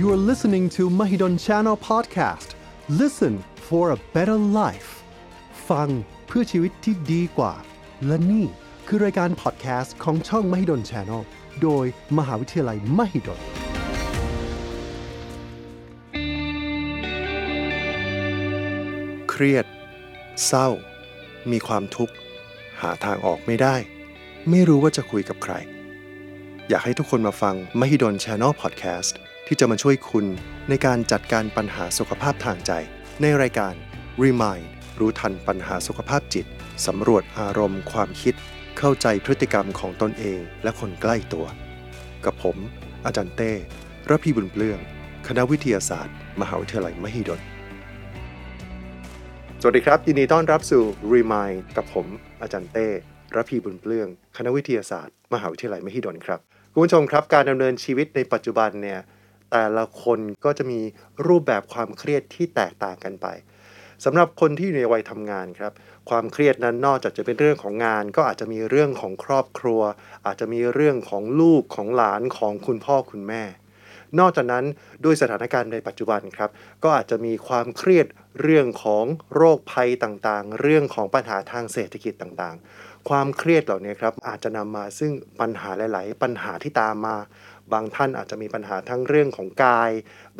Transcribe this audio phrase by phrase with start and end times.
[0.00, 2.54] You are listening to Mahidol Channel Podcast.
[2.88, 4.90] Listen for a better life.
[5.70, 5.88] ฟัง
[6.26, 7.54] เพื่อชีวิตที่ดีกว่า
[8.06, 8.46] และนี่
[8.86, 11.22] คือรายการพอดแคสต์ของช่อง Mahidol Channel
[11.62, 11.84] โดย
[12.18, 13.40] มหาวิทยาลัย Mahidol
[19.30, 19.66] เครียด
[20.46, 20.68] เศร้า
[21.50, 22.14] มีความทุกข์
[22.80, 23.76] หาทางออกไม่ได้
[24.50, 25.54] ไม่รู้ว่าจะคุยกับใคร
[26.68, 29.16] อยากให้ทุกคนมาฟัง Mahidol Channel Podcast
[29.52, 30.26] ที่จะมาช่วยคุณ
[30.68, 32.72] ในการจัดการปัญหาสุขภาพทางใจ
[33.22, 33.74] ในรายการ
[34.22, 34.66] Remind
[34.98, 36.46] รู้ทันปัญหาสุขภาพจิต
[36.86, 38.34] สำรวจอารมณ์ความคิด
[38.78, 41.46] เข้าใจพฤติกรรมของตนเองและคนใกล้ตัว
[42.24, 42.56] กับผม
[43.04, 43.52] อาจารย์เต้
[44.10, 44.78] ระพีบุญเปลื้อง
[45.28, 47.40] คณะวิทยาศาสตร์ มหาวิทยาลัยมหิดล
[49.60, 50.82] สวัสดีครับ ยินดีต้อนรับสู่
[51.14, 52.06] Remind กับผม
[52.42, 52.88] อาจารย์เต้
[53.36, 56.40] ระพีบุญเปลื้อง คณะวิทยาศาสตร์ มหาวิทยาลัยมหิดลครับ
[56.72, 59.00] คุณผู้ชมครับการดำเนินชีวิตในปัจจุบันเนี่ย
[59.52, 60.80] แต่ละคนก็จะมี
[61.26, 63.26] รูปแบบความเครียดที่แตกต่างกันไป
[64.04, 65.72] สำหรับคนที่อยู่ในวัยทำงานครับ
[66.10, 69.80] ความเครียดนั้นนอกจากจะเป็นเรื่องของงาน ก็อาจจะมีเรื่องของครอบครัว
[70.26, 73.42] อาจจะมีเรื่องของลูกของหลานของคุณพ่อคุณแม่
[74.18, 74.64] นอกจากนั้น
[75.04, 76.50] ด้วยสถานการณ์ในปัจจุบันครับ
[76.82, 78.06] ก็อาจจะมีความเครียด
[78.42, 87.16] เรื่องของโรคภัยต่างๆ เรื่องของปัญหาทางเศรษฐกิจต่างๆ ความเครียดเหล่านี้ครับอาจจะนำมาซึ่งปัญหาหลาย ๆ ปัญหาที่ตามมา
[87.72, 89.90] บางท่านอาจจะมีปัญหาทั้งเรื่องของกาย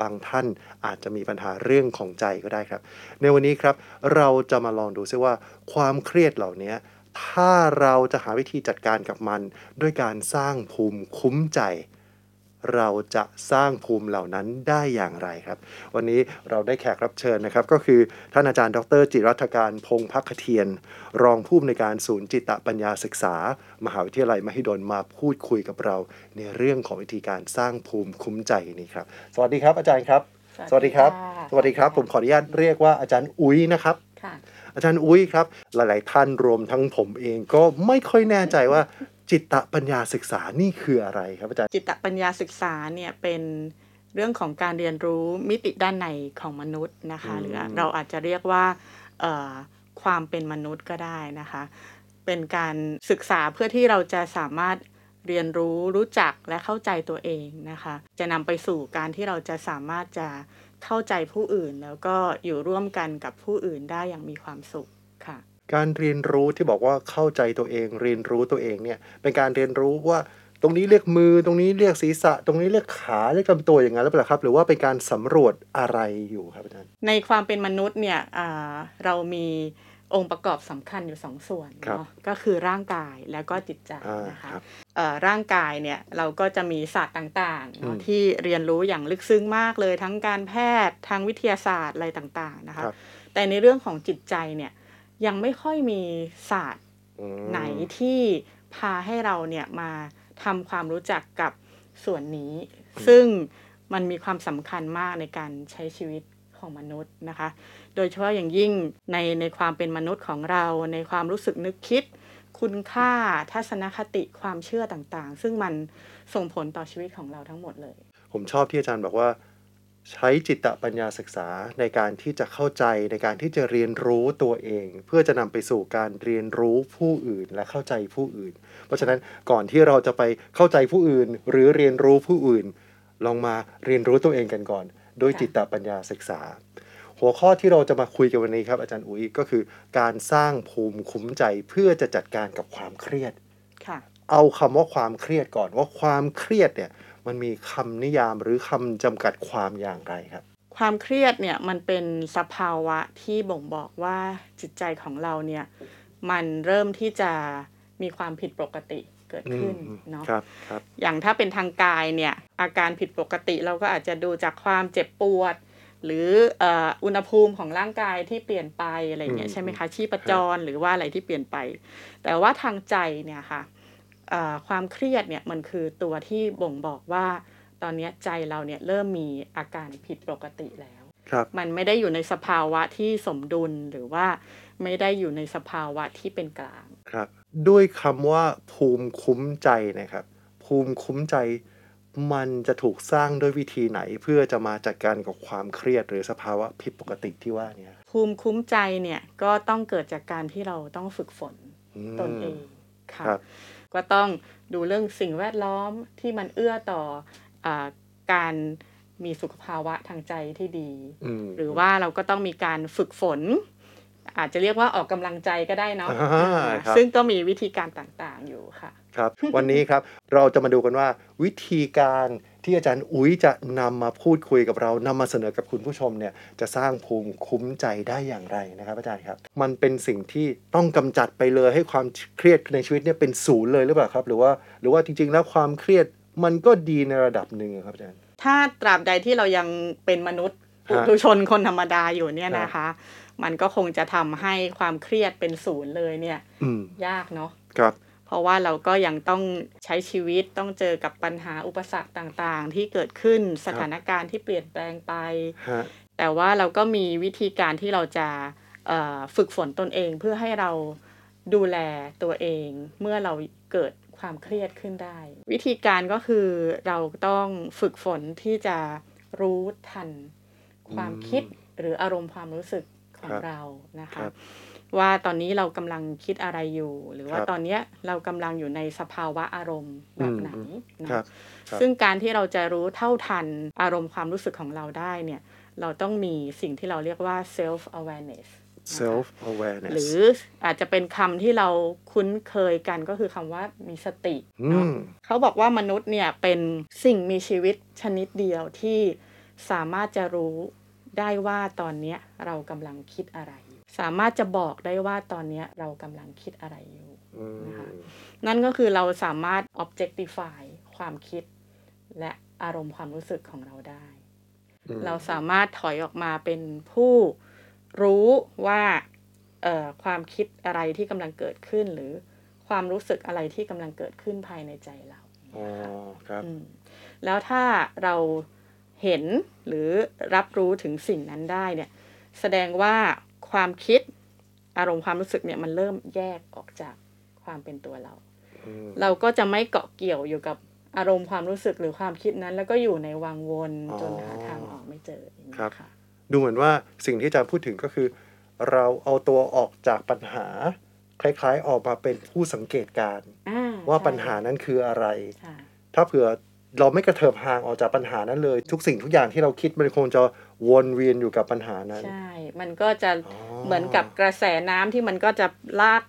[0.00, 0.46] บางท่าน
[0.86, 2.80] อาจจะมีปัญหาเรื่องของใจก็ได้ครับ
[3.20, 3.74] ในวันนี้ครับ
[4.14, 5.34] เราจะมาลองดูซิว่า
[5.72, 6.74] ความเครียดเหล่านี้
[7.22, 9.40] ถ้าเราจะหาวิธีจัดการกับมัน
[9.80, 11.60] ด้วยการสร้างภูมิคุ้มใจ
[12.74, 15.58] เราจะสร้างภูมิเหล่านั้นได้อย่างไรครับ
[15.94, 18.00] วันนี้เราได้แขกรับเชิญนะครับ ก็คือ
[18.32, 20.68] ท่านอาจารย์ดร จิรัตการพงพักเทียน
[21.22, 23.34] รองผู้อำนวยการศูนย์จิตปัญญาศึกษา
[23.86, 25.96] มหาวิทยาลัยมหิดลมาพูดคุยกับเรา
[26.36, 30.22] ในเรื่องของวิธีการสร้างภูมิคุ้มใจนี้ครับ สวัสดีครับอาจารย์ครับ
[30.70, 34.34] สวัสดีครับค่ะสวัสดีครับ ผมขออนุญาตเรียกว่าอาจารย์อุ้ยนะครับค่ะ
[34.74, 38.82] อาจารย์อุ้ยครับ หลาย ๆ ท่านรวมทั้งผมเองก็ไม่ค่อยแน่ใจว่า
[39.30, 43.42] จิตปัญญาศึกษานี่คืออะไรครับอาจารย์จิตปัญญาศึกษาเนี่ยเป็น
[44.14, 46.06] เรื่องของการเรียนรู้มิติด้านใน
[46.40, 48.64] ของมนุษย์นะคะอืมหรือเราอาจจะเรียกว่า
[49.20, 49.52] เอ่อ
[50.02, 51.62] ความเป็นมนุษย์ก็ได้นะคะ
[52.26, 52.76] เป็นการ
[53.10, 54.76] ศึกษาเพื่อที่เราจะสามารถ
[55.28, 60.28] เรียนรู้รู้จักและเข้าใจตัวเองนะคะ จะนำไปสู่การที่เราจะสามารถจะ
[60.84, 64.99] เข้าใจผู้อื่น แล้วก็อยู่ร่วมกันกับผู้อื่นได้อย่างมีความสุขค่ะ
[65.74, 70.20] การเรียนรู้ที่บอกว่าเข้าใจตัวเอง เรียนรู้ตัวเองเนี่ยเป็นการเรียนรู้ว่า
[70.62, 75.98] ตรงนี้เรียกมือตรงนี้เรียกศีรษะ ตรงนี้เรียกขาเรียกลำตัวอย่างนั้นหรือเปล่าครับ หรือว่าเป็นการสำรวจอะไร
[76.30, 79.48] อยู่ครับอาจารย์ในความเป็นมนุษย์เนี่ยอ่าเรามี
[80.14, 84.62] องค์ประกอบสำคัญอยู่สองส่วนครับเนาะก็คือร่างกายแล้วก็จิตใจอ่านะคะครับ
[84.96, 90.54] เอ่อร่างกายเนี่ยเราก็จะมีศาสตร์ต่างๆเนาะอืมที่เรียนรู้อย่างลึกซึ้งมากเลย ทั้งการแพ
[90.88, 92.94] ทย์ทางวิทยาศาสตร์อะไรต่างๆนะคะครับ
[93.34, 94.72] แต่ในเรื่องของจิตใจเนี่ย
[95.26, 96.00] ยังไม่ค่อยมี
[96.50, 96.84] ศาสตร์
[97.20, 97.60] อืมไหน
[97.98, 98.20] ที่
[98.74, 99.90] พาให้เราเนี่ยมา
[100.44, 101.52] ทำความรู้จักกับ
[102.04, 102.52] ส่วนนี้
[103.06, 103.24] ซึ่ง
[103.92, 106.22] มันมีความสำคัญมากในการใช้ชีวิต
[106.58, 107.48] ของมนุษย์นะคะ
[107.96, 108.72] โดยเฉพาะอย่างยิ่ง
[109.12, 112.04] ในในความเป็นมนุษย์ของเราในความรู้สึกนึกคิด
[112.60, 113.12] คุณค่า
[113.52, 115.74] ทัศนคติความเชื่อต่างๆ ซึ่งมัน
[116.34, 117.96] ส่งผลต่อชีวิตของเราทั้งหมดเลย
[118.32, 119.28] ผมชอบที่อาจารย์บอกว่า
[120.12, 121.48] ใช้จิตปัญญาศึกษา
[121.78, 128.54] ในการที่จะเข้าใจในการที่จะเรียนรู้ตัวเอง เพื่อจะนำไปสู่การเรียนรู้ผู้อื่นและเข้าใจผู้อื่น
[128.86, 129.18] เพราะฉะนั้น
[129.50, 130.22] ก่อนที่เราจะไป
[130.56, 132.66] เข้าใจผู้อื่น หรือเรียนรู้ผู้อื่น
[133.26, 133.54] ลองมา
[133.86, 134.84] เรียนรู้ตัวเองกันก่อน
[135.18, 136.40] โดยค่ะจิตปัญญาศึกษา
[137.20, 139.62] หัวข้อที่เราจะมาคุยกันวันนี้ครับอาจารย์อุ๋ยก็คือ
[139.98, 143.32] การสร้างภูมิคุ้มใจเพื่อจะจัดการกับความเครียด
[143.86, 143.98] ค่ะ
[144.30, 146.90] เอาคำว่าความเครียดก่อนว่าความเครียดเนี่ย
[147.26, 150.44] มันมีคำนิยามหรือคำจำกัดความอย่างไรครับ
[150.76, 152.04] ความเครียดเนี่ยมันเป็น
[152.36, 154.18] สภาวะที่บ่งบอกว่า
[154.60, 155.64] จิตใจของเราเนี่ย
[156.30, 157.32] มันเริ่มที่จะ
[158.02, 159.00] มีความผิดปกติ
[159.30, 165.54] เกิดขึ้นอืมเนาะครับครับอย่างถ้าเป็นทางกายเนี่ยอาการผิดปกติเราก็อาจจะดูจากความเจ็บปวด
[166.04, 166.28] หรือ
[166.58, 171.56] เอ่ออุณหภูมิของร่างกายที่เปลี่ยนไปอะไรอย่างเงี้ยใช่ไหมคะชีพจรหรือว่าอะไรที่เปลี่ยนไป
[172.22, 173.79] แต่ว่าทางใจเนี่ยค่ะเอ่อ
[174.66, 177.26] ความเครียดเนี่ยมันคือตัวที่บ่งบอกว่า
[177.82, 184.26] ตอนเนี้ยใจเราเนี่ยเริ่มมีอาการผิดปกติแล้วครับมันไม่ได้อยู่ในสภาวะที่สมดุลหรือว่า
[184.82, 187.28] ไม่ได้อยู่ในสภาวะที่เป็นกลางครับ
[187.68, 189.68] ด้วยคำว่าภูมิคุ้มใจ
[190.00, 190.24] นะครับ
[190.64, 191.36] ภูมิคุ้มใจ
[192.32, 201.54] มันจะถูกสร้างด้วยวิธีไหนเพื่อจะมาจัดการกับความเครียดหรือสภาวะผิดปกติที่ว่าเนี้ภูมิคุ้มใจเนี่ยก็ต้องเกิดจากการที่เราต้องฝึกฝน
[201.96, 202.60] อืมตนเอง
[203.14, 203.40] ค่ะครับ
[203.94, 204.28] ก็ต้อง
[204.74, 207.02] ดูเรื่องสิ่งแวดล้อมที่มันเอื้อต่อ
[207.66, 207.86] อา
[208.32, 208.54] การ
[209.24, 210.90] มีสุขภาวะทางใจที่ดี
[211.24, 213.40] อืมหรือว่าเราก็ต้องมีการฝึกฝน
[214.38, 220.02] อาจจะเรียกว่าออกกำลังใจก็ได้เนาะอ่าครับซึ่งก็มีวิธีการต่างๆอยู่ค่ะ ครับ วันนี้ครับ
[220.34, 221.08] เราจะมาดูกันว่า
[221.42, 222.28] วิธีการ
[222.64, 232.06] ที่อาจารย์อุ้ยจะนำมาพูดคุยกับเรานำมาเสนอกับคุณผู้ชมเนี่ยจะสร้างภูมิคุ้มใจได้อย่างไรนะครับ อาจารย์ครับ มันเป็นสิ่งที่ต้องกำจัดไปเลยให้ความ
[232.38, 236.06] เครียดในชีวิตเนี่ยเป็นศูนย์เลยหรือเปล่าครับ หรือว่าหรือว่าจริง ๆ แล้วความเครียด
[236.44, 239.68] มันก็ดีในระดับหนึ่งครับอาจารย์ ถ้าตราบใดที่เรายัง
[240.06, 240.58] เป็นมนุษย์
[240.90, 242.86] ฮะปุถุชนคนธรรมดาอยู่เนี่ยฮะนะคะ
[243.42, 247.94] มันก็คงจะทำให้ความเครียดเป็นศูนย์เลยเนี่ยอืมยากเนาะครับ
[248.30, 249.42] เพราะว่าเราก็ยังต้อง
[249.84, 255.12] ใช้ชีวิตต้องเจอกับปัญหาอุปสรรคต่างๆ ที่เกิดขึ้นสถานการณ์ที่เปลี่ยนแปลงไป
[255.68, 255.82] ฮะ
[256.18, 258.28] แต่ว่าเราก็มีวิธีการที่เราจะ
[258.86, 260.70] เอ่อฝึกฝนตนเองเพื่อให้เรา
[261.54, 261.78] ดูแล
[262.22, 262.68] ตัวเอง
[263.00, 263.32] เมื่อเรา
[263.72, 265.18] เกิดความเครียดขึ้นได้
[265.52, 266.46] วิธีการก็คือ
[266.86, 266.98] เรา
[267.28, 267.46] ต้อง
[267.80, 268.78] ฝึกฝนที่จะ
[269.40, 269.60] รู้
[269.90, 270.10] ทัน
[270.94, 271.42] ความคิด
[271.78, 272.84] หรืออารมณ์ความรู้สึก
[273.20, 273.60] ของครับเรา
[274.00, 274.32] นะครัคะบ
[274.98, 281.24] ว่าตอนนี้เรากำลังคิดอะไรอยู่ หรือว่าครับตอนเนี้ยเรากำลังอยู่ในสภาวะอารมณ์แบบไหนอืมเนอะครับ
[281.68, 283.46] ครับซึ่งการที่เราจะรู้เท่าทัน
[283.80, 285.40] อารมณ์ความรู้สึกของเราได้เนี่ย
[285.80, 288.48] เราต้องมีสิ่งที่เราเรียกว่า self awareness
[288.86, 290.18] นะคะ self awareness หรือ
[290.64, 291.68] อาจจะเป็นคำที่เรา
[292.12, 294.94] คุ้นเคยกันก็คือคำว่ามีสติอืเนาะม
[295.26, 296.60] เขาบอกว่ามนุษย์เนี่ยเป็น
[297.04, 299.00] สิ่งมีชีวิตชนิดเดียวที่
[299.70, 300.56] สามารถจะรู้
[301.18, 303.52] ได้ว่าตอนเนี้ยเรากำลังคิดอะไร
[303.98, 307.88] สามารถจะบอกได้ว่าตอนเนี้ยเรากำลังคิดอะไรอยู่อืมนะคะ
[308.46, 310.60] นั่นก็คือเราสามารถ objectify
[310.96, 311.44] ความคิด
[312.18, 312.32] และ
[312.62, 314.06] อารมณ์ความรู้สึกของเราได้
[314.88, 316.60] อืมเราสามารถถอยออกมาเป็น
[316.92, 317.14] ผู้
[318.02, 318.28] รู้
[318.66, 318.82] ว่า
[319.62, 322.12] เอ่อความคิดอะไรที่กำลังเกิดขึ้น หรือ
[322.68, 325.20] ความรู้สึกอะไรที่กำลังเกิดขึ้นภายในใจเรา
[325.56, 325.66] อ๋อ
[326.26, 326.62] ครับอืม
[327.24, 327.62] แล้วถ้า
[328.02, 328.14] เรา
[329.02, 329.24] เห็น
[329.66, 329.88] หรือ
[330.34, 331.90] รับรู้ถึงสิ่งนั้นได้เนี่ย
[332.40, 332.96] แสดงว่า
[333.52, 334.00] ความคิด
[334.78, 336.94] อารมณ์ความรู้สึกเนี่ยมันเริ่มแยกออกจาก
[337.44, 338.14] ความเป็นตัวเรา
[338.66, 340.56] อืมเราก็จะไม่เกาะเกี่ยวอยู่กับ
[340.96, 345.88] อารมณ์ความรู้สึกหรือความคิดนั้น แล้วก็อยู่ในวังวนอ๋อจนหาทางออกไม่เจออย่างนี้ครับค่ะ
[346.30, 346.70] ดูเหมือนว่า
[347.06, 348.06] สิ่งที่อาจารย์พูดถึงก็คือ
[348.70, 350.46] เราเอาตัวออกจากปัญหา
[351.20, 355.06] คล้าย ๆ ออกมาเป็นผู้สังเกตการณ์อ่าว่าใช่ปัญหานั้นคืออะไร
[355.44, 355.56] ค่ะ
[355.94, 356.26] ถ้าเผื่อ
[356.78, 360.20] เราไม่กระเถิบห่างออกจากปัญหานั้นเลย ทุกสิ่งทุกอย่างที่เราคิดมันคงจะ
[360.68, 362.30] วนเวียนอยู่กับปัญหานั้น ใช่
[362.60, 365.46] มันก็จะอ๋อเหมือนกับกระแสน้ำที่มันก็จะ
[365.80, 366.02] ลาก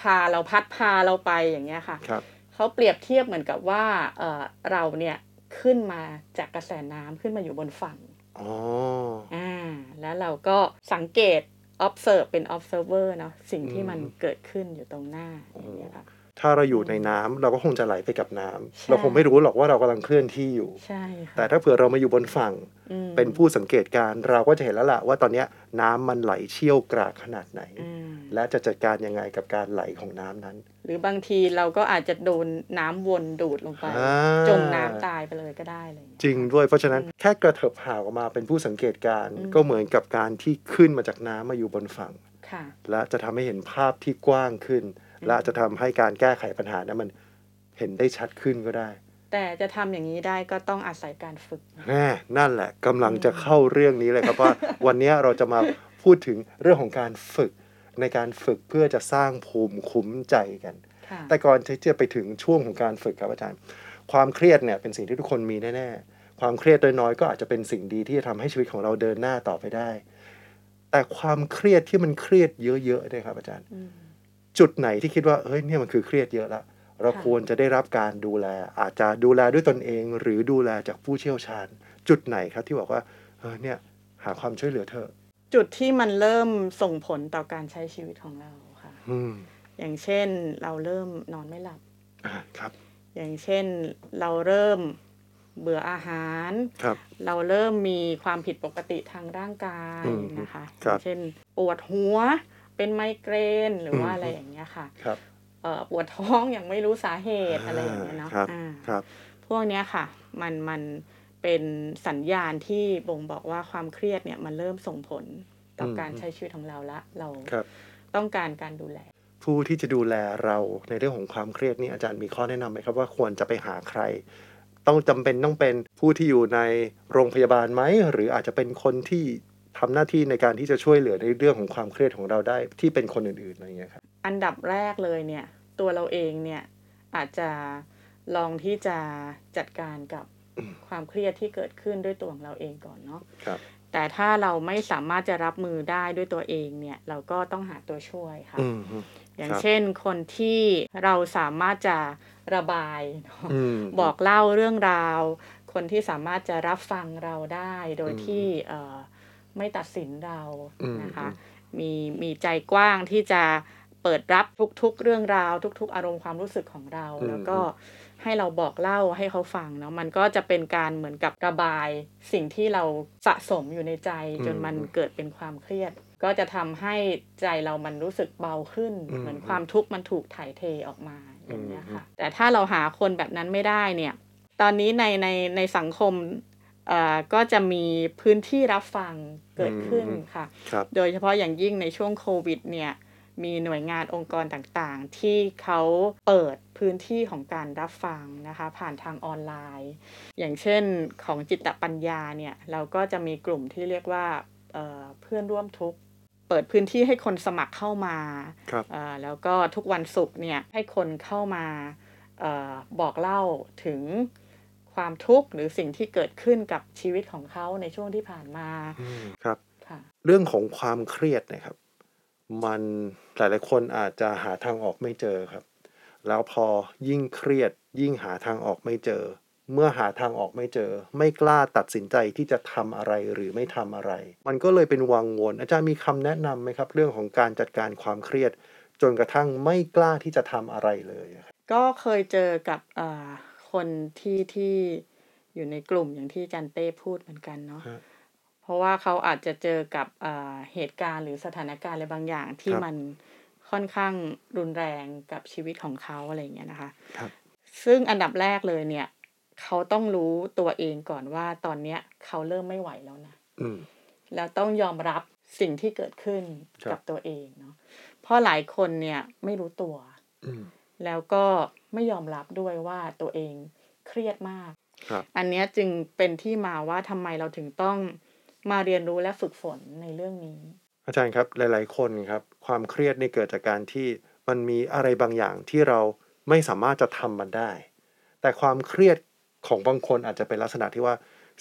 [0.00, 2.22] พาเราพัดพาเราไปอย่างเงี้ยค่ะครับ
[2.54, 3.84] เขาเปรียบเทียบเหมือนกับว่า
[4.18, 4.42] เอ่อ
[4.72, 5.16] เราเนี่ย
[5.60, 6.02] ขึ้นมา
[6.38, 7.98] จากกระแสน้ำขึ้นมาอยู่บนฝั่ง
[8.40, 8.50] อ๋อ
[9.34, 9.50] อ่า
[10.00, 10.58] แล้วเราก็
[10.92, 11.40] สังเกต
[11.86, 16.04] observe เป็น observer เนาะสิ่งที่มันเกิดขึ้นอยู่ตรงหน้าอย่างเงี้ยค่ะ
[16.40, 22.52] ถ้าเราอยู่ในน้ำเราก็คงจะไหลไปกับน้ำใช่เราคงไม่รู้หรอกว่าเรากำลังเคลื่อนที่อยู่ใช่ค่ะแต่ถ้าเผื่อเรามาอยู่บนฝั่ง
[22.92, 25.46] อืมเป็นผู้สังเกตการณ์เราก็จะเห็นแล้วล่ะว่าตอนเนี้ย
[25.80, 32.46] น้ำมันไหลเชี่ยวกรากขนาดไหนอืมและจะจัดการยังไงกับการไหลของน้ำนั้น หรือบางทีเราก็อาจจะโดน
[32.78, 34.14] น้ำวนดูดลงไปอ่า
[34.48, 42.12] จมน้ำตายไปเลยก็ได้อะไรอย่างเลย จริงด้วยเพราะฉะนั้นแค่กระเถิบห่างออกมาเป็นผู้สังเกตการณ์อืมก็เหมือนกับการที่ขึ้นมาจากน้ำมาอยู่บนฝั่ง
[42.50, 44.84] ค่ะและจะทำให้เห็นภาพที่กว้างขึ้น
[45.26, 47.08] และจะทำให้การแก้ไขปัญหานั้นมัน
[47.78, 48.88] เห็นได้ชัดขึ้นก็ได้
[49.32, 52.06] แต่จะทำอย่างนี้ได้ก็ต้องอาศัยการฝึกแน่
[52.38, 54.52] นั่นแหละกำลังจะเข้าเรื่องนี้เลยครับว่า
[54.86, 55.60] วันนี้เราจะมา
[56.02, 57.52] พูดถึงเรื่องของการฝึก
[58.00, 60.74] ในการฝึกเพื่อจะสร้างภูมิคุ้มใจกัน
[61.08, 63.58] ค่ะแต่ก่อนที่จะไปถึงช่วงของการฝึกครับอาจารย์
[64.12, 69.90] ความเครียดเนี่ยเป็นสิ่งที่ทุกคนมีแน่ๆ ความเครียดน้อยๆก็อาจจะเป็นสิ่งดีที่จะทำให้ชีวิตของเราเดินหน้าต่อไปได้
[70.90, 73.88] แต่ความเครียดที่มันเครียดเยอะๆเนี่ยครับอาจารย์อืม
[74.58, 76.62] จุดไหนที่คิดว่าเฮ้ยเนี่ยมันคือเครียดเยอะละ
[77.02, 78.46] เราค่ะควรจะได้รับการดูแล
[78.80, 81.66] อาจจะดูแลด้วยตนเอง หรือดูแลจากผู้เชี่ยวชาญ
[82.08, 83.00] จุดไหนครับที่บอกว่า
[83.40, 83.76] เออเนี่ย
[84.24, 85.08] หาความช่วยเหลือเถอะ
[85.54, 86.48] จุดที่มันเริ่ม
[86.82, 89.32] ส่งผลต่อการใช้ชีวิตของเราค่ะอืม
[89.78, 90.28] อย่างเช่น
[90.62, 91.80] เราเริ่มนอนไม่หลับ
[92.26, 92.72] อ่าครับ
[93.16, 93.64] อย่างเช่น
[94.20, 94.80] เราเริ่ม
[95.60, 96.96] เบื่ออาหารครับ
[97.26, 101.18] เราเริ่มมีความผิดปกติทางร่างกายอืมนะคะครับอย่างเช่น
[101.56, 102.16] ปวดหัว
[102.78, 103.34] เป็นไมเกร
[103.70, 105.18] นหรือว่าอืมอะไรอย่างเงี้ยค่ะครับ
[105.62, 109.02] เอ่อปวดท้องอย่างไม่รู้สาเหตุอะไรอย่างเงี้ยเนาะครับอ่าครับ
[109.46, 110.04] พวกเนี้ยค่ะ
[110.40, 110.82] มันมัน
[111.42, 111.62] เป็น
[112.06, 115.24] สัญญาณที่บ่งบอกว่าความเครียดเนี่ยมันเริ่มส่งผล
[115.78, 117.64] ต่ออมการใช้ชีวิตของเราละ เราครับ
[118.14, 118.98] ต้องการการดูแล
[119.44, 120.58] ผู้ที่จะดูแลเรา
[120.88, 124.00] ในเรื่องของความเครียดนี่อาจารย์มีข้อแนะนำไหมครับว่าควรจะไปหาใคร
[124.86, 126.60] ต้องจำเป็นต้องเป็นผู้ที่อยู่ใน
[127.12, 127.82] โรงพยาบาลไหม
[128.12, 129.24] หรืออาจจะเป็นคนที่
[129.78, 135.44] ทำหน้าที่ในการที่จะช่วยเหลือในเรื่องของความเครียดของเราได้ที่เป็นคนอื่นๆอะไรอย่างเงี้ยครับอันดับแรกเลยเนี่ย
[135.80, 136.62] ตัวเราเองเนี่ย
[137.16, 137.50] อาจจะ
[138.36, 138.98] ลองที่จะ
[139.56, 140.24] จัดการกับ
[140.88, 143.58] ความเครียดที่เกิดขึ้นด้วยตัวของเราเองก่อนเนาะครับ
[143.92, 148.98] แต่ถ้าเราไม่สามารถจะรับมือได้ด้วยตัวเองเนี่ยเราก็ต้องหาตัวช่วยค่ะอืมฮึ
[149.36, 150.60] อย่างครับเช่นคนที่
[151.04, 151.98] เราสามารถจะ
[152.54, 155.20] ระบายเนอะอืมบอกเล่าเรื่องราว
[155.72, 158.96] คนที่สามารถจะรับฟังเราได้โดยอืมที่เอ่อ
[159.58, 160.40] ไม่ตัดสินเรา
[160.82, 163.42] อืมนะคะอืมมีมีใจกว้างที่จะ
[164.02, 164.46] เปิดรับ
[164.82, 167.58] ทุกๆเรื่องราว ทุก ๆ อารมณ์ความรู้สึกของเรา แล้วก็
[168.22, 171.88] ให้เราบอกเล่าให้เขาฟังเนาะมันก็จะเป็นการเหมือนกับระบาย
[172.32, 172.84] สิ่งที่เรา
[173.26, 174.10] สะสมอยู่ในใจ
[174.46, 176.94] จนมันเกิดเป็นความเครียด ก็จะทำให้
[177.40, 184.14] ใจเรามันรู้สึกเบาขึ้น เหมือนความทุกข์มันถูกถ่ายเทออกมาอย่างเงี้ยค่ะ แต่ถ้าเราหาคนแบบนั้นไม่ได้เนี่ย
[184.60, 186.47] ตอนนี้ในในในสังคมเอ่อ
[187.32, 187.84] ก็จะมี
[188.20, 189.14] พื้นที่รับฟัง
[189.56, 192.92] เกิดขึ้นค่ะครับโดยเฉพาะอย่างยิ่งในช่วงโควิดเนี่ย
[193.44, 195.80] มีหน่วยงานองค์กรต่างๆ ที่เขา
[196.26, 199.92] เปิดพื้นที่ของการรับฟังนะคะ ผ่านทางออนไลน์
[200.38, 200.82] อย่างเช่น
[201.24, 204.26] ของจิตปัญญาเนี่ยเราก็จะมีกลุ่มที่เรียกว่า
[204.72, 205.98] เอ่อเพื่อนร่วมทุกข์
[206.48, 208.18] เปิดพื้นที่ให้คนสมัครเข้ามา
[208.70, 211.66] ครับเอ่อแล้วก็ทุกวันศุกร์เนี่ยให้คนเข้ามา
[212.40, 213.40] เออบอกเล่า
[213.84, 214.00] ถึง
[214.98, 218.68] ความทุกข์หรือสิ่งที่เกิดขึ้นกับชีวิตของเขาในช่วงที่ผ่านมา
[219.00, 221.76] อืมครับค่ะเรื่องของความเครียดนะครับ
[222.64, 222.82] มัน
[223.36, 225.64] หลายๆคนอาจจะหาทางออกไม่เจอครับ
[226.28, 226.66] แล้วพอ
[227.08, 229.22] ยิ่งเครียด ยิ่งหาทางออกไม่เจอ
[229.72, 234.12] เมื่อหาทางออกไม่เจอ ไม่กล้าตัดสินใจที่จะทำอะไรหรือไม่ทำอะไร
[234.48, 238.52] มันก็เลยเป็นวังวน อาจารย์มีคำแนะนำไหมครับ เรื่องของการจัดการความเครียด
[239.02, 243.28] จนกระทั่งไม่กล้าที่จะทำอะไรเลยอะครับก็เคยเจอกับเอ่อ
[243.72, 243.86] คน
[244.20, 244.76] ที่ที่
[245.54, 248.00] อยู่ในกลุ่มอย่างที่จันเต้พูดเหมือนกันเนาะฮะ
[248.62, 252.96] เพราะว่าเขาอาจจะเจอกับเอ่อเหตุการณ์หรือสถานการณ์อะไรบางอย่างที่ครับมัน
[253.70, 254.14] ค่อนข้าง
[254.58, 257.30] รุนแรงกับชีวิตของเขาอะไรอย่างเงี้ยนะคะครับ
[257.84, 259.06] ซึ่งอันดับแรกเลยเนี่ย
[259.62, 263.78] เขาต้องรู้ตัวเองก่อนว่าตอนเนี้ยเขาเริ่มไม่ไหวแล้วนะอืม
[264.34, 265.22] แล้วต้องยอมรับ
[265.60, 266.44] สิ่งที่เกิดขึ้น
[266.84, 267.74] ครับกับตัวเองเนาะ
[268.22, 269.96] เพราะหลายคนเนี่ยไม่รู้ตัว
[270.46, 270.62] อืม
[271.04, 271.44] แล้วก็
[271.94, 273.54] ไม่ยอมรับด้วยว่าตัวเอง
[274.08, 274.70] เครียดมาก
[275.10, 277.98] ครับอันเนี้ยจึงเป็นที่มาว่าทำไมเราถึงต้อง
[278.70, 280.60] มาเรียนรู้และฝึกฝนในเรื่องนี้
[281.06, 284.06] อาจารย์ครับหลาย ๆ คนครับ ความเครียดนี่เกิดจากการที่
[284.48, 286.00] มันมีอะไรบางอย่างที่เรา
[286.48, 287.70] ไม่สามารถจะทำมันได้
[288.40, 289.16] แต่ความเครียด
[289.68, 291.14] ของบางคนอาจจะเป็นลักษณะที่ว่า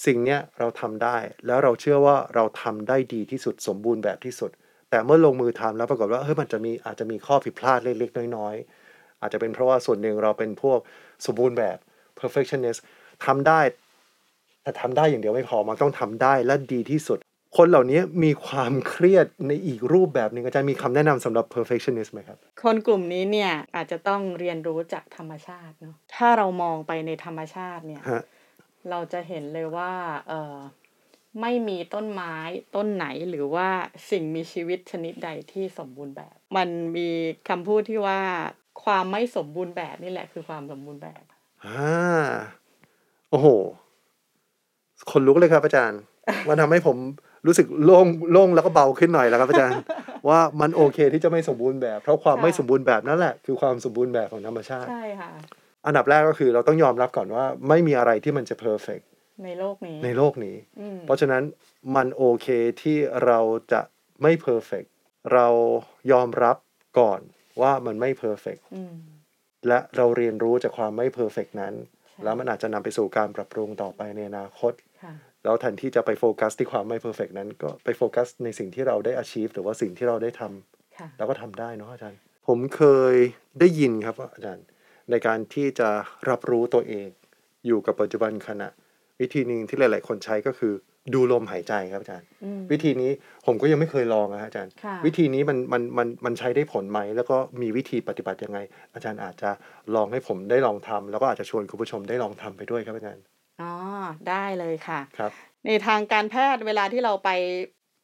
[0.05, 4.51] สิ่งเนี้ยเราทำได้ แล้วเราเชื่อว่าเราทำได้ดีที่สุดสมบูรณ์แบบที่สุด
[4.89, 8.76] แต่เมื่อลงมือทำแล้วปรากฏว่าเฮ้ยมันจะมีอาจจะมีข้อผิดพลาดเล็กๆน้อยๆ
[9.21, 10.79] อาจจะเป็นเพราะว่าส่วนหนึ่งเราเป็นพวก
[11.25, 11.77] สมบูรณ์แบบ
[12.19, 12.79] perfectionist
[13.25, 13.59] ทำได้
[14.63, 17.19] แต่ทำได้อย่างเดียวไม่พอมันต้องทำได้และดีที่สุด
[17.57, 28.23] คนเหล่านี้มีความเครียดในอีกรูปแบบหนึ่งอาจารย์มีคำแนะนำสำหรับ perfectionist ไหมครับ คนกลุ่มนี้เนี่ยอาจจะต้องเรียนรู้จากธรรมชาติเนาะถ้าเรามองไปในธรรมชาติเนี่ยฮะ
[28.89, 29.91] เราจะเห็นเลยว่า
[30.27, 30.55] เออ
[31.41, 32.35] ไม่มีต้นไม้
[32.75, 33.69] ต้นไหนหรือว่า
[34.11, 37.09] สิ่งมีชีวิตชนิดใดที่สมบูรณ์แบบ มันมี
[37.49, 38.21] คำพูดที่ว่า
[38.87, 41.23] ความไม่สมบูรณ์แบบนี่แหละคือความสมบูรณ์แบบ
[41.65, 42.25] อ่า
[43.29, 43.47] โอ้โห
[45.11, 45.99] คนลุกเลยครับอาจารย์
[46.47, 46.97] มันทำให้ผม
[47.45, 49.81] รู้สึกโล่งโล่งแล้วก็เบาขึ้นหน่อยแล้วครับอาจารย์
[50.29, 55.29] ว่ามันโอเคที่จะไม่สมบูรณ์แบบ เพราะความค่ะไม่สมบูรณ์แบบนั่นแหละคือความสมบูรณ์แบบของธรรมชาติใช่ค่ะ
[55.85, 59.03] อันดับแรกก็คือเราต้องยอมรับก่อนว่าไม่มีอะไรที่มันจะ perfect
[59.45, 61.43] ในโลกนี้ในโลกนี้อืมเพราะฉะนั้น
[61.95, 62.47] มันโอเค
[62.81, 63.39] ที่เรา
[63.71, 63.81] จะ
[64.21, 64.83] ไม่เพอร์เฟก
[65.33, 65.47] เรา
[66.11, 66.57] ยอมรับ
[66.99, 67.21] ก่อน
[67.61, 68.95] ว่ามันไม่ perfect อืม
[69.67, 71.73] และเราเรียนรู้จากความไม่ perfect นั้น
[72.09, 74.73] ใช่แล้วมันอาจจะนำไปสู่การปรับปรุงต่อไปในอนาคต
[75.03, 82.83] ค่ะแล้วแทนที่จะไปโฟกัสที่ความไม่ perfect นั้น ก็ไปโฟกัสในสิ่งที่เราได้ achieve หรือว่าสิ่งที่เราได้ทำค่ะแล้วก็ทำได้เนาะอาจารย์ ผมเค
[83.13, 83.15] ย
[83.59, 84.65] ได้ยินครับว่าอาจารย์
[85.11, 85.89] ในการที่จะ
[86.29, 87.07] รับรู้ตัวเอง
[87.65, 88.67] อยู่กับปัจจุบันขณะ
[89.19, 90.73] วิธีหนึ่งที่หลาย ๆ คนใช้ก็คือ
[91.13, 93.11] ดูลมหายใจครับอาจารย์อืมวิธีนี้
[93.45, 98.59] ผมก็ยังไม่เคยลองนะฮะอาจารย์ค่ะวิธีนี้มันมันมันมันใช้ได้ผลไหม แล้วก็มีวิธีปฏิบัติยังไง
[98.93, 99.49] อาจารย์อาจจะ
[99.95, 103.23] ลองให้ผมได้ลองทำแล้วก็อาจจะชวนคุณผู้ชมได้ลองทำไปด้วยครับอาจารย์
[103.61, 103.71] อ๋อ
[104.29, 105.31] ได้เลยค่ะครับ
[105.65, 107.29] ในทางการแพทย์เวลาที่เราไป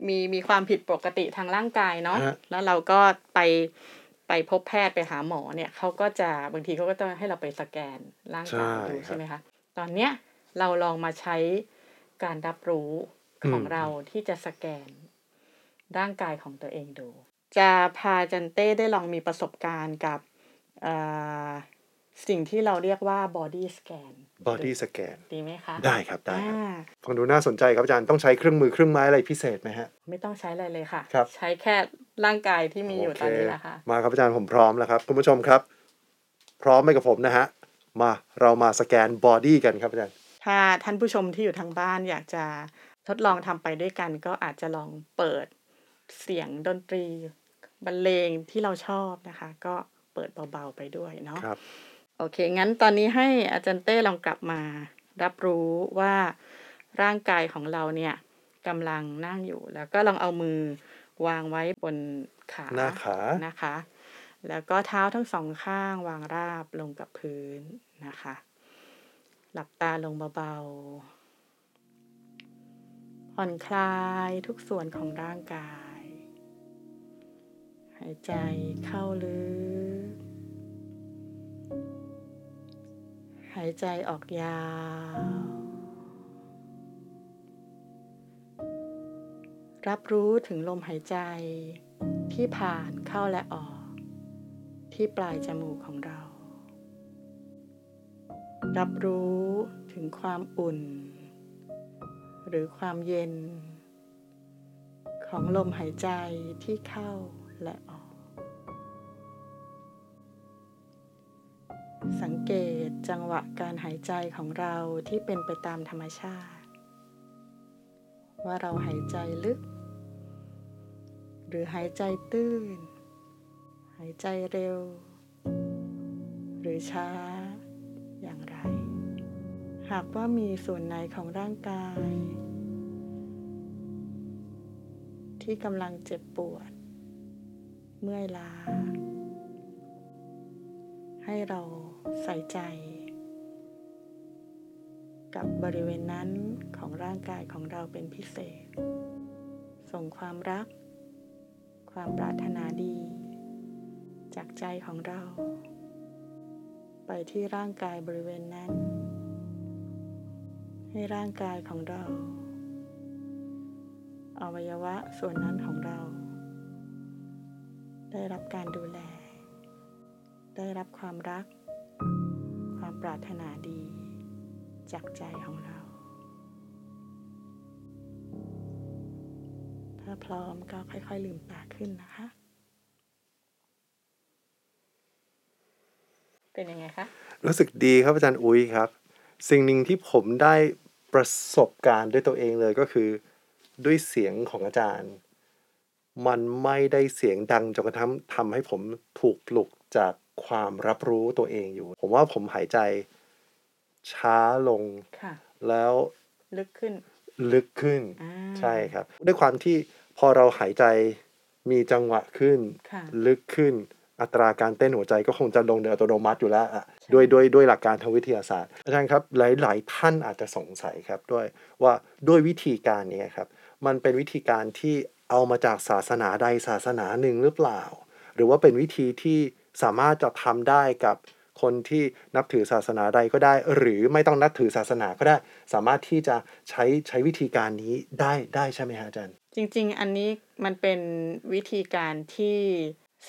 [0.07, 2.99] มีมีความผิดปกติทางร่างกายเนาะฮะแล้วเราก็
[3.35, 3.39] ไป
[4.27, 7.99] ไปพบแพทย์ไปหาหมอเนี่ยเขาก็จะบางทีเขาก็ต้องให้เราไปสแกน
[8.35, 9.39] ร่างกายดูใช่ไหมคะ
[9.77, 10.11] ตอนเนี้ย
[10.59, 11.35] เราลองมาใช้
[12.23, 12.91] การรับรู้
[13.51, 14.89] ของเราที่จะสแกน
[15.97, 17.09] ร่างกายของตัวเองดู
[17.57, 20.19] จะพาจันเต้ได้ลองมีประสบการณ์กับ
[20.81, 20.93] เอ่
[21.47, 21.51] อ
[22.27, 24.13] สิ่งที่เราเรียกว่า body scan
[24.47, 31.75] body scan ดีไหมคะ ได้ครับ ได้ครับอ่าฟังดูน่าสนใจครับอาจารย์ต้องใช้เครื่องมือเครื่องไม้อะไรพิเศษไหมฮะ ไม่ต้องใช้อะไรเลยค่ะครับใช้แค่
[32.25, 35.61] ร่างกายที่มีอยู่โเคตอนนี้แหละค่ะ มาครับอาจารย์ผมพร้อมแล้วครับ คุณผู้ชมครับ
[36.63, 37.45] พร้อมไหมกับผมนะฮะ
[38.01, 38.11] มา
[38.41, 42.45] เรามาสแกนบอดี้กันครับอาจารย์ ถ้าท่านผู้ชมที่อยู่ทางบ้านอยากจะ
[43.07, 45.45] ทดลองทำไปด้วยกัน ก็อาจจะลองเปิด
[46.21, 47.05] เสียงดนตรี
[47.85, 49.75] บรรเลงที่เราชอบนะคะ ก็
[50.13, 51.59] เปิดเบาๆไปด้วยเนาะครับ
[52.17, 54.61] โอเค งั้นตอนนี้ให้อาจารย์เต้ลองกลับมา
[55.23, 55.69] รับรู้
[55.99, 56.13] ว่า
[57.01, 58.15] ร่างกายของเราเนี่ย
[58.67, 60.59] กำลังนั่งอยู่ แล้วก็ลองเอามือ
[61.27, 61.95] วางไว้บน
[62.53, 63.75] ขาหน้าขานะคะ
[64.49, 67.61] แล้วก็เท้าทั้งสองข้างวางราบลงกับพื้น
[68.05, 68.33] นะคะ
[69.55, 71.23] หลับตาลงเบาๆ
[73.33, 73.97] ผ่อนคลา
[74.29, 76.01] ยทุกส่วนของร่างกาย
[77.99, 78.33] หายใจ
[78.85, 79.43] เข้าลึ
[80.11, 80.13] ก
[83.55, 84.63] หายใจออกยา
[85.17, 85.19] ว
[89.87, 91.17] รับรู้ถึงลมหายใจ
[92.33, 93.87] ที่ผ่านเข้าและออก
[94.93, 96.32] ที่ปลายจมูกของเรา
[98.79, 99.41] รับรู้
[99.93, 100.79] ถึงความอุ่น
[102.47, 103.33] หรือความเย็น
[105.27, 106.09] ของลมหายใจ
[106.63, 107.11] ที่เข้า
[107.63, 108.13] และออก
[112.21, 112.53] สังเก
[112.87, 114.75] ตจังหวะการหายใจของเรา
[115.07, 116.67] ที่เป็นไปตามธรรมชาติ
[118.45, 119.59] ว่าเราหายใจลึก
[121.47, 122.77] หรือหายใจตื้น
[123.97, 124.79] หายใจเร็ว
[126.61, 127.09] หรือช้า
[128.23, 128.55] อย่างไร
[129.91, 132.09] หากว่ามีส่วนไหนของร่างกาย
[135.41, 136.71] ที่กำลังเจ็บปวด
[138.01, 138.51] เมื่อยล้า
[141.25, 141.61] ให้เรา
[142.23, 142.59] ใส่ใจ
[145.35, 146.29] กับบริเวณนั้น
[146.77, 148.65] ของร่างกายของเราเป็นพิเศษ
[149.91, 150.67] ส่งความรัก
[151.91, 152.95] ความปรารถนาดี
[154.35, 155.21] จากใจของเรา
[157.07, 158.71] ไปที่ร่างกายบริเวณนั้น
[160.91, 162.03] ให้ร่างกายของเรา
[164.41, 165.99] อวัยวะส่วนนั้นของเรา
[168.11, 168.99] ได้รับการดูแล
[170.57, 171.45] ได้รับความรัก
[172.77, 173.81] ความปรารถนาดี
[174.91, 175.77] จากใจของเรา
[180.01, 182.27] ถ้าพร้อมก็ค่อยๆลืมตาขึ้นนะคะ
[186.53, 187.05] เป็นยังไงคะ
[187.45, 188.89] รู้สึกดีครับอาจารย์อุ้ยครับ
[189.49, 190.55] สิ่งหนึ่งที่ผมได้
[191.13, 193.09] ประสบการณ์ด้วยตัวเองเลยก็คือ
[193.85, 195.11] ด้วยเสียงของอาจารย์
[196.27, 198.81] มันไม่ได้เสียงดังจนกระทั่งทำให้ผม
[199.19, 200.13] ถูกปลุกจาก
[200.45, 202.77] ความรับรู้ตัวเองอยู่ ผมว่าผมหายใจ
[204.13, 204.37] ช้า
[204.69, 204.83] ลง
[205.21, 205.33] ค่ะ
[205.67, 205.93] แล้ว
[206.57, 206.93] ลึกขึ้น
[207.53, 209.75] ลึกขึ้นอ่าใช่ครับ ด้วยความที่
[210.17, 210.85] พอเราหายใจ
[211.71, 212.59] มีจังหวะขึ้น
[212.91, 213.73] ค่ะลึกขึ้น
[214.21, 221.45] อัตราการเต้นหัวใจก็คงจะลงโดยอัตโนมัติอยู่แล้วอะใช่ด้วยด้วยด้วยหลักการทางวิทยาศาสตร์ อาจารย์ครับหลาย ๆ ท่านอาจจะสงสัยครับด้วย
[221.83, 221.93] ว่า
[222.27, 223.47] ด้วยวิธีการนี้ครับ
[223.85, 224.95] มันเป็นวิธีการที่
[225.29, 227.81] เอามาจากศาสนาใดศาสนาหนึ่งหรือเปล่า
[228.35, 229.39] หรือว่าเป็นวิธีที่
[229.83, 231.17] สามารถจะทำได้กับ
[231.61, 232.03] คนที่
[232.35, 235.35] นับถือศาสนาใดก็ได้ หรือไม่ต้องนับถือศาสนาก็ได้
[235.73, 236.35] สามารถที่จะ
[236.69, 240.29] ใช้ใช้วิธีการนี้ได้ได้ใช่ไหมฮะอาจารย์ จริง ๆ อันนี้
[240.65, 240.99] มันเป็น
[241.53, 242.57] วิธีการที่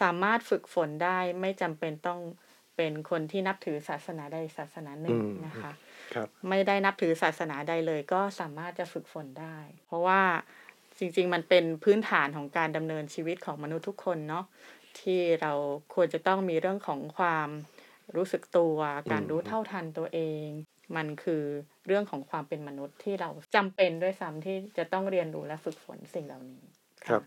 [0.00, 2.20] สามารถฝึกฝนได้ไม่จำเป็นต้อง
[2.76, 5.72] เป็นคนที่นับถือศาสนาใดศาสนาหนึ่งอืมนะคะ
[6.14, 10.22] ครับไม่ได้นับถือศาสนาใดเลย ก็สามารถจะฝึกฝนได้ เพราะว่า
[10.98, 14.44] จริง ๆ มันเป็นพื้นฐานของการดำเนินชีวิตของมนุษย์ทุกคนเนาะ
[15.00, 15.52] ที่เรา
[15.94, 17.48] ควรจะต้องมีเรื่องของความ
[18.16, 18.76] รู้สึกตัว
[19.12, 20.46] การรู้เท่าทันตัวเอง
[20.96, 21.42] มันคือ
[21.87, 27.22] เรื่องของความเป็นมนุษย์ที่เราจำเป็นด้วยซ้ำที่จะต้องเรียนรู้และฝึกฝนสิ่งเหล่านี้ะครับ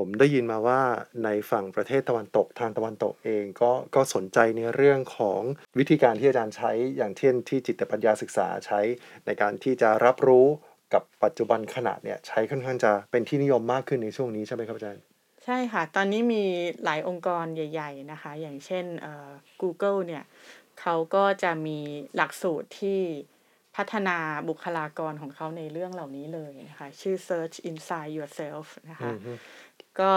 [0.06, 0.80] มได้ยินมาว่า
[1.24, 5.40] ในฝั่งประเทศตะวันตกทางตะวันตกเองก็ก็สนใจในเรื่องของ
[5.78, 8.80] วิธีการที่อาจารย์ใช้อย่างเช่นที่จิตปัญญาศึกษาใช้
[9.26, 10.46] ในการที่จะรับรู้
[10.94, 15.02] กับปัจจุบันขณะเนี่ยใช้ค่อนข้างจะเป็นที่นิยมมากขึ้นในช่วงนี้ใช่ไหมครับอาจารย์
[15.44, 16.44] ใช่ค่ะ ตอนนี้มี
[16.84, 19.30] หลายองค์กรใหญ่ ๆนะคะ อย่างเช่นเอ่อ
[19.62, 20.24] Google เนี่ย
[20.80, 21.78] เขาก็จะมี
[22.16, 23.00] หลักสูตรที่
[23.76, 29.10] พัฒนาบุคลากรของเขาในเรื่องเหล่านี้เลยนะคะ ชื่อ Search Inside Yourself นะคะ
[30.00, 30.12] ก็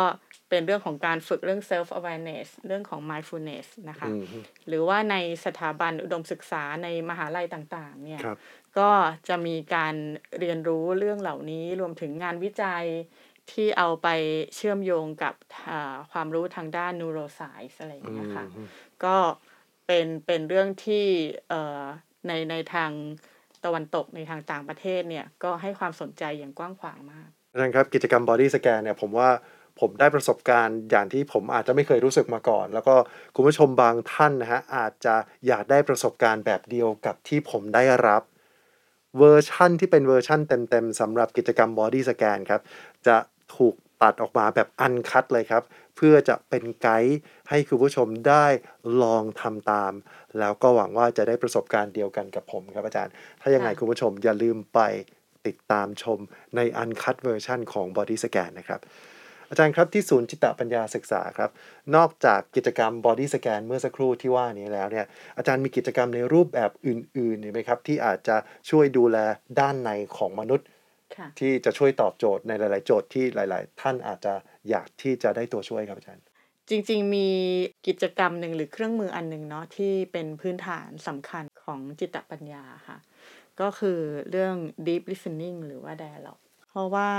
[0.49, 5.15] เป็นเรื่องของการฝึกเรื่อง self awareness เรื่องของ mindfulness นะคะอืมหรือว่าใน
[5.45, 8.37] สถาบันอุดมศึกษาในมหาลัยต่างๆ เนี่ยครับ
[8.79, 8.89] ก็
[9.27, 9.95] จะมีการ
[10.39, 12.85] เรียนรู้เรื่องเหล่านี้รวมถึงงานวิจัย
[13.51, 14.07] ที่เอาไป
[14.55, 15.33] เชื่อมโยงกับ
[15.69, 18.45] อ่าความรู้ทางด้าน neuroscience อะไรอย่างเงี้ยค่ะ
[19.03, 19.15] ก็
[19.87, 21.05] เป็นเป็นเรื่องที่
[21.49, 21.83] เอ่อ
[22.27, 22.91] ในในทาง
[23.65, 29.29] ตะวันตกในทางต่างประเทศเนี่ย ก็ให้ความสนใจอย่างกว้างขวางมากอาจารย์ครับกิจกรรม body scan เนี่ยผมว่า
[29.79, 32.95] ผมได้ประสบการณ์อย่างที่ผมอาจจะไม่เคยรู้สึกมาก่อน แล้วก็
[33.35, 35.15] คุณผู้ชมบางท่านนะฮะอาจจะ
[35.47, 38.23] อยากได้ประสบการณ์แบบเดียวกับที่ผมได้รับ
[39.17, 42.61] เวอร์ชั่นที่เป็นเวอร์ชั่นเต็มๆสำหรับกิจกรรม Body Scan ครับ
[43.07, 43.17] จะ
[43.55, 45.63] ถูกตัดออกมาแบบ uncut เลยครับ
[45.95, 47.17] เพื่อจะเป็นไกด์
[47.49, 48.45] ให้คุณผู้ชมได้
[49.03, 49.93] ลองทำตาม
[50.39, 54.79] แล้วก็หวังว่าจะได้ประสบการณ์เดียวกันกับผมครับอาจารย์ ถ้ายังไงค่ะคุณผู้ชมอย่าลืมไป
[55.47, 56.19] ติดตามชม
[56.55, 58.81] ใน uncut version ของ Body Scan นะครับ
[59.51, 61.49] อาจารย์ครับที่ศูนย์จิตตปัญญาศึกษาครับ
[61.95, 65.05] นอกจากกิจกรรม Body Scan เมื่อสักครู่ที่ว่านี้แล้วเนี่ย
[65.37, 68.37] อาจารย์มีกิจกรรมในรูปแบบอื่นๆอีกไหมครับ ที่อาจจะ
[68.69, 69.17] ช่วยดูแล
[69.59, 70.67] ด้านในของมนุษย์
[71.15, 74.33] ค่ะที่จะช่วยตอบโจทย์ในหลาย ๆ โจทย์ที่หลาย ๆ ท่านอาจจะ
[74.69, 76.23] อยากที่จะได้ตัวช่วยครับอาจารย์
[76.69, 77.29] จริง ๆ มี
[77.87, 82.97] กิจกรรมหนึ่งหรือเครื่องมืออันหนึ่งเนาะที่เป็นพื้นฐานสำคัญของจิตตปัญญาค่ะ
[83.61, 83.99] ก็คือ
[84.31, 84.55] เรื่อง
[84.87, 87.11] deep listening หรือว่า dialogue เพราะว่า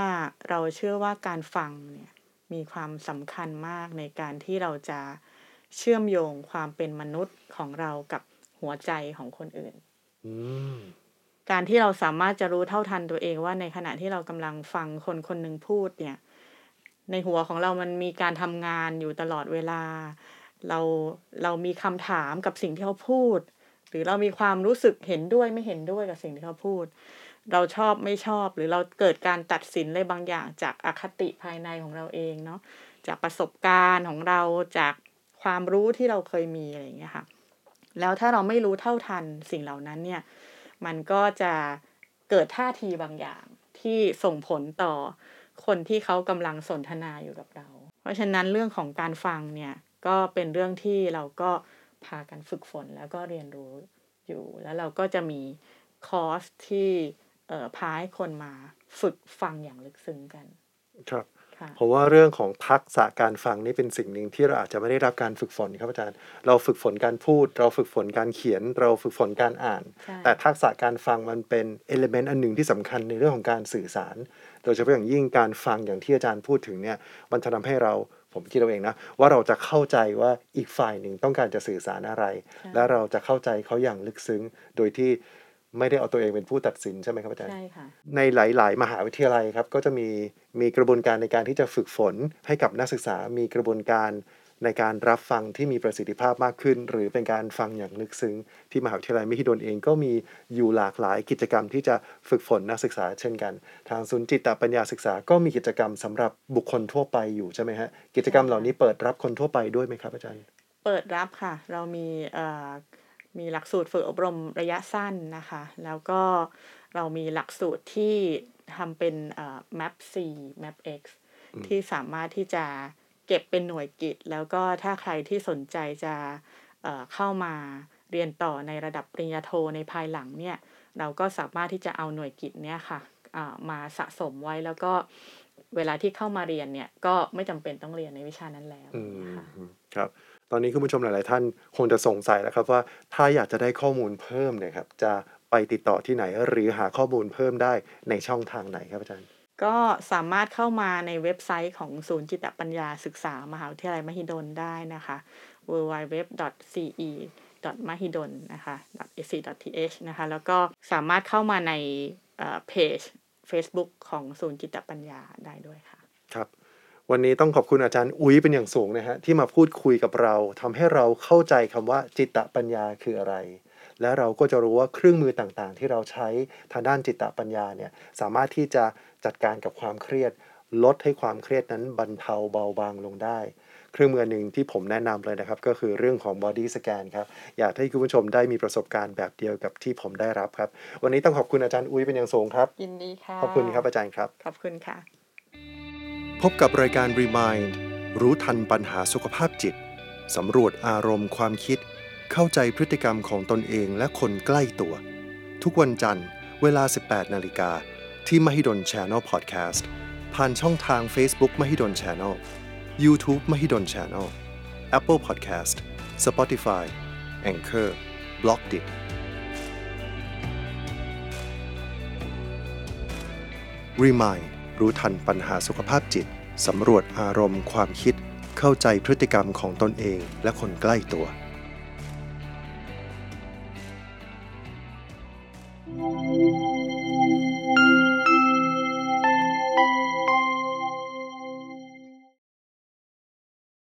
[0.49, 2.11] เราเชื่อว่าการฟังเนี่ย
[2.53, 4.99] มีความสำคัญมากในการที่เราจะ
[5.77, 8.21] เชื่อมโยงความเป็นมนุษย์ของเรากับ
[8.59, 9.73] หัวใจของคนอื่น
[10.25, 10.35] อื
[10.75, 10.77] ม
[11.51, 16.17] การที่เราสามารถจะรู้เท่าทันตัวเองว่าในขณะที่เรากำลังฟังคนคนหนึ่งพูดเนี่ย
[17.11, 19.81] ในหัวของเรามันมีการทำงานอยู่ตลอดเวลา
[20.69, 20.79] เรา
[21.43, 23.39] เรามีคำถามกับสิ่งที่เขาพูด
[23.89, 26.85] หรือเรามีความรู้สึกเห็นด้วยไม่เห็นด้วยกับสิ่งที่เขาพูด
[27.51, 32.59] เราชอบไม่ชอบ หรือเราเกิดการตัดสินอะไรบางอย่างจากอคติภายในของเราเองเนาะ
[33.07, 34.41] จากประสบการณ์ของเรา
[34.79, 34.93] จาก
[35.41, 37.23] ความรู้ที่เราเคยมีอะไรอย่างเงี้ยค่ะ
[37.99, 40.21] แล้วถ้าเราไม่รู้เท่าทันสิ่งเหล่านั้นเนี่ย
[40.85, 41.53] มันก็จะ
[42.29, 43.43] เกิดท่าทีบางอย่าง
[43.79, 44.93] ที่ส่งผลต่อ
[45.65, 47.67] คนที่เขากำลังสนทนาอยู่กับเรา
[48.01, 49.73] เพราะฉะนั้นเรื่องของการฟังเนี่ย
[50.07, 51.51] ก็เป็นเรื่องที่เราก็
[52.05, 53.73] พากันฝึกฝนแล้วก็เรียนรู้
[54.27, 55.41] อยู่ แล้วเราก็จะมี
[56.07, 56.91] คอร์สที่
[57.77, 58.53] พาให้คนมา
[59.01, 60.45] ฝึกฟังอย่างลึกซึ้งกัน
[61.11, 61.25] ครับ
[61.59, 74.15] ค่ะผมว่าเรื่องของทักษะการฟังนี่เป็นสิ่งหนึ่งที่เราอาจจะไม่ได้รับการฝึกฝนครับอาจารย์ เราฝึกฝนการพูด เราฝึกฝนการเขียน เราฝึกฝนการอ่านใช่แต่ทักษะการฟังมันเป็นเอลิเมนต์อันหนึ่งที่สำคัญในเรื่องของการสื่อสาร
[74.63, 76.97] โดยเฉพาะอย่างยิ่งการฟังอย่างที่อาจารย์พูดถึงเนี่ย
[77.31, 77.93] มันจะทำให้เรา
[78.33, 82.25] ผมคิดเอาเองนะว่าเราจะเข้าใจว่าอีกฝ่ายหนึ่งต้องการจะสื่อสารอะไร
[82.73, 84.41] และเราจะเข้าใจเขาอย่างลึกซึ้ง
[84.77, 85.11] โดยที่
[85.79, 90.07] ไม่ได้เอาตัวเองเป็นผู้ตัดสินใช่ไหมครับอาจารย์ใช่ค่ะในหลาย ๆ มหาวิทยาลัยครับก็จะมี
[90.59, 92.15] มีกระบวนการในการที่จะฝึกฝน
[92.47, 94.11] ให้กับนักศึกษามีกระบวนการ
[94.63, 98.35] ในการรับฟังที่มีประสิทธิภาพมากขึ้น หรือเป็นการฟังอย่างลึกซึ้ง
[98.71, 100.13] ที่มหาวิทยาลัยมหิดลเองก็มี
[100.55, 101.95] อยู่หลากหลายกิจกรรมที่จะ
[102.29, 103.53] ฝึกฝนนักศึกษา เช่นกัน
[103.89, 110.43] ทางศูนย์จิตปัญญาศึกษาก็มีกิจกรรมสำหรับบุคคลทั่วไปอยู่ใช่ไหมฮะกิจกรรมเหล่านี้เปิดรับคนทั่วไปด้วยไหมครับอาจารย์
[110.85, 112.69] เปิดรับค่ะ เรามีเอ่อ
[113.39, 116.21] มีหลักสูตรฝึกอบรมระยะสั้นนะคะ แล้วก็
[116.95, 118.15] เรามีหลักสูตรที่
[118.77, 120.15] ทำเป็นเอ่อ map C
[120.63, 121.01] map X
[121.67, 122.65] ที่สามารถที่จะ
[123.27, 126.15] เก็บเป็นหน่วยกิจ แล้วก็ถ้าใครที่สนใจจะ
[126.83, 127.53] เอ่อเข้ามา
[128.11, 130.57] เรียนต่อในระดับปริญญาโทในภายหลังเนี่ย
[130.99, 132.99] เราก็สามารถที่จะเอาหน่วยกิจเนี่ยค่ะ
[133.35, 134.93] อ่ามาสะสมไว้แล้วก็
[135.75, 139.45] เวลาที่เข้ามาเรียนเนี่ย ก็ไม่จำเป็นต้องเรียนในวิชานั้นแล้วอืมนะคะ
[139.95, 140.09] ครับ
[140.55, 141.43] ตอนนี้คุณผู้ชมหลาย ๆ ท่าน
[141.77, 142.81] คงจะสงสัยแล้วครับว่า
[143.13, 145.13] ถ้าอยากจะได้ข้อมูลเพิ่มเนี่ยครับจะ
[145.51, 147.73] ไปติดต่อที่ไหนหรือหาข้อมูลเพิ่มได้
[148.09, 149.27] ในช่องทางไหนครับอาจารย์
[149.63, 149.75] ก็
[150.11, 155.17] สามารถเข้ามาในเว็บไซต์ของศูนย์จิตปัญญาศึกษามหาวิทยาลัยมหิดลได้นะคะ
[155.71, 156.71] www.ce.mahidol
[158.53, 158.75] นะคะ
[159.17, 160.57] .ac.th นะคะ แล้วก็
[160.91, 161.73] สามารถเข้ามาใน
[162.67, 162.99] เพจ
[163.49, 165.99] Facebook ของศูนย์จิตปัญญาได้ด้วยค่ะ
[166.33, 166.47] ครับ
[167.11, 173.35] วันนี้ต้องขอบคุณอาจารย์อุ้ยเป็นอย่างสูงนะฮะที่มาพูดคุยกับเราทำให้เราเข้าใจคำว่าจิตปัญญาคืออะไร
[174.01, 176.27] และเราก็จะรู้ว่าเครื่องมือต่างๆ ที่เราใช้
[176.71, 178.83] ทางด้านจิตปัญญาเนี่ยสามารถที่จะ
[179.25, 180.31] จัดการกับความเครียด
[180.83, 183.39] ลดให้ความเครียดนั้นบรรเทาเบาบางลงได้
[183.93, 187.25] เครื่องมือหนึ่งที่ผมแนะนำเลยนะครับ ก็คือเรื่องของ body scan ครับ
[187.59, 190.69] อยากให้คุณผู้ชมได้มีประสบการณ์แบบเดียวกับที่ผมได้รับครับ
[191.03, 195.22] วันนี้ต้องขอบคุณอาจารย์อุ้ยเป็นอย่างสูงครับยินดีค่ะขอบคุณครับอาจารย์ครับขอบคุณค่ะ
[196.47, 197.67] พบกับรายการ Remind
[198.21, 199.75] รู้ทันปัญหาสุขภาพจิต
[200.35, 201.79] สำรวจอารมณ์ความคิด
[202.31, 204.93] เข้าใจพฤติกรรมของตนเองและคนใกล้ตัว
[205.63, 206.25] ทุกวันจันทร์
[206.61, 207.71] เวลา 18 นาฬิกา
[208.27, 209.83] ที่ Mahidol Channel Podcast
[210.33, 212.33] ผ่านช่องทาง Facebook Mahidol Channel
[213.03, 214.25] YouTube Mahidol Channel
[214.97, 215.75] Apple Podcast
[216.25, 216.85] Spotify
[217.51, 217.89] Anchor
[218.41, 218.85] b l o g d i t
[224.05, 224.52] Remind
[224.83, 226.25] รู้ทันปัญหาสุขภาพจิต
[226.67, 228.15] สำรวจอารมณ์ความคิด
[228.57, 231.25] เข้าใจพฤติกรรมของตนเองและคนใกล้ตัว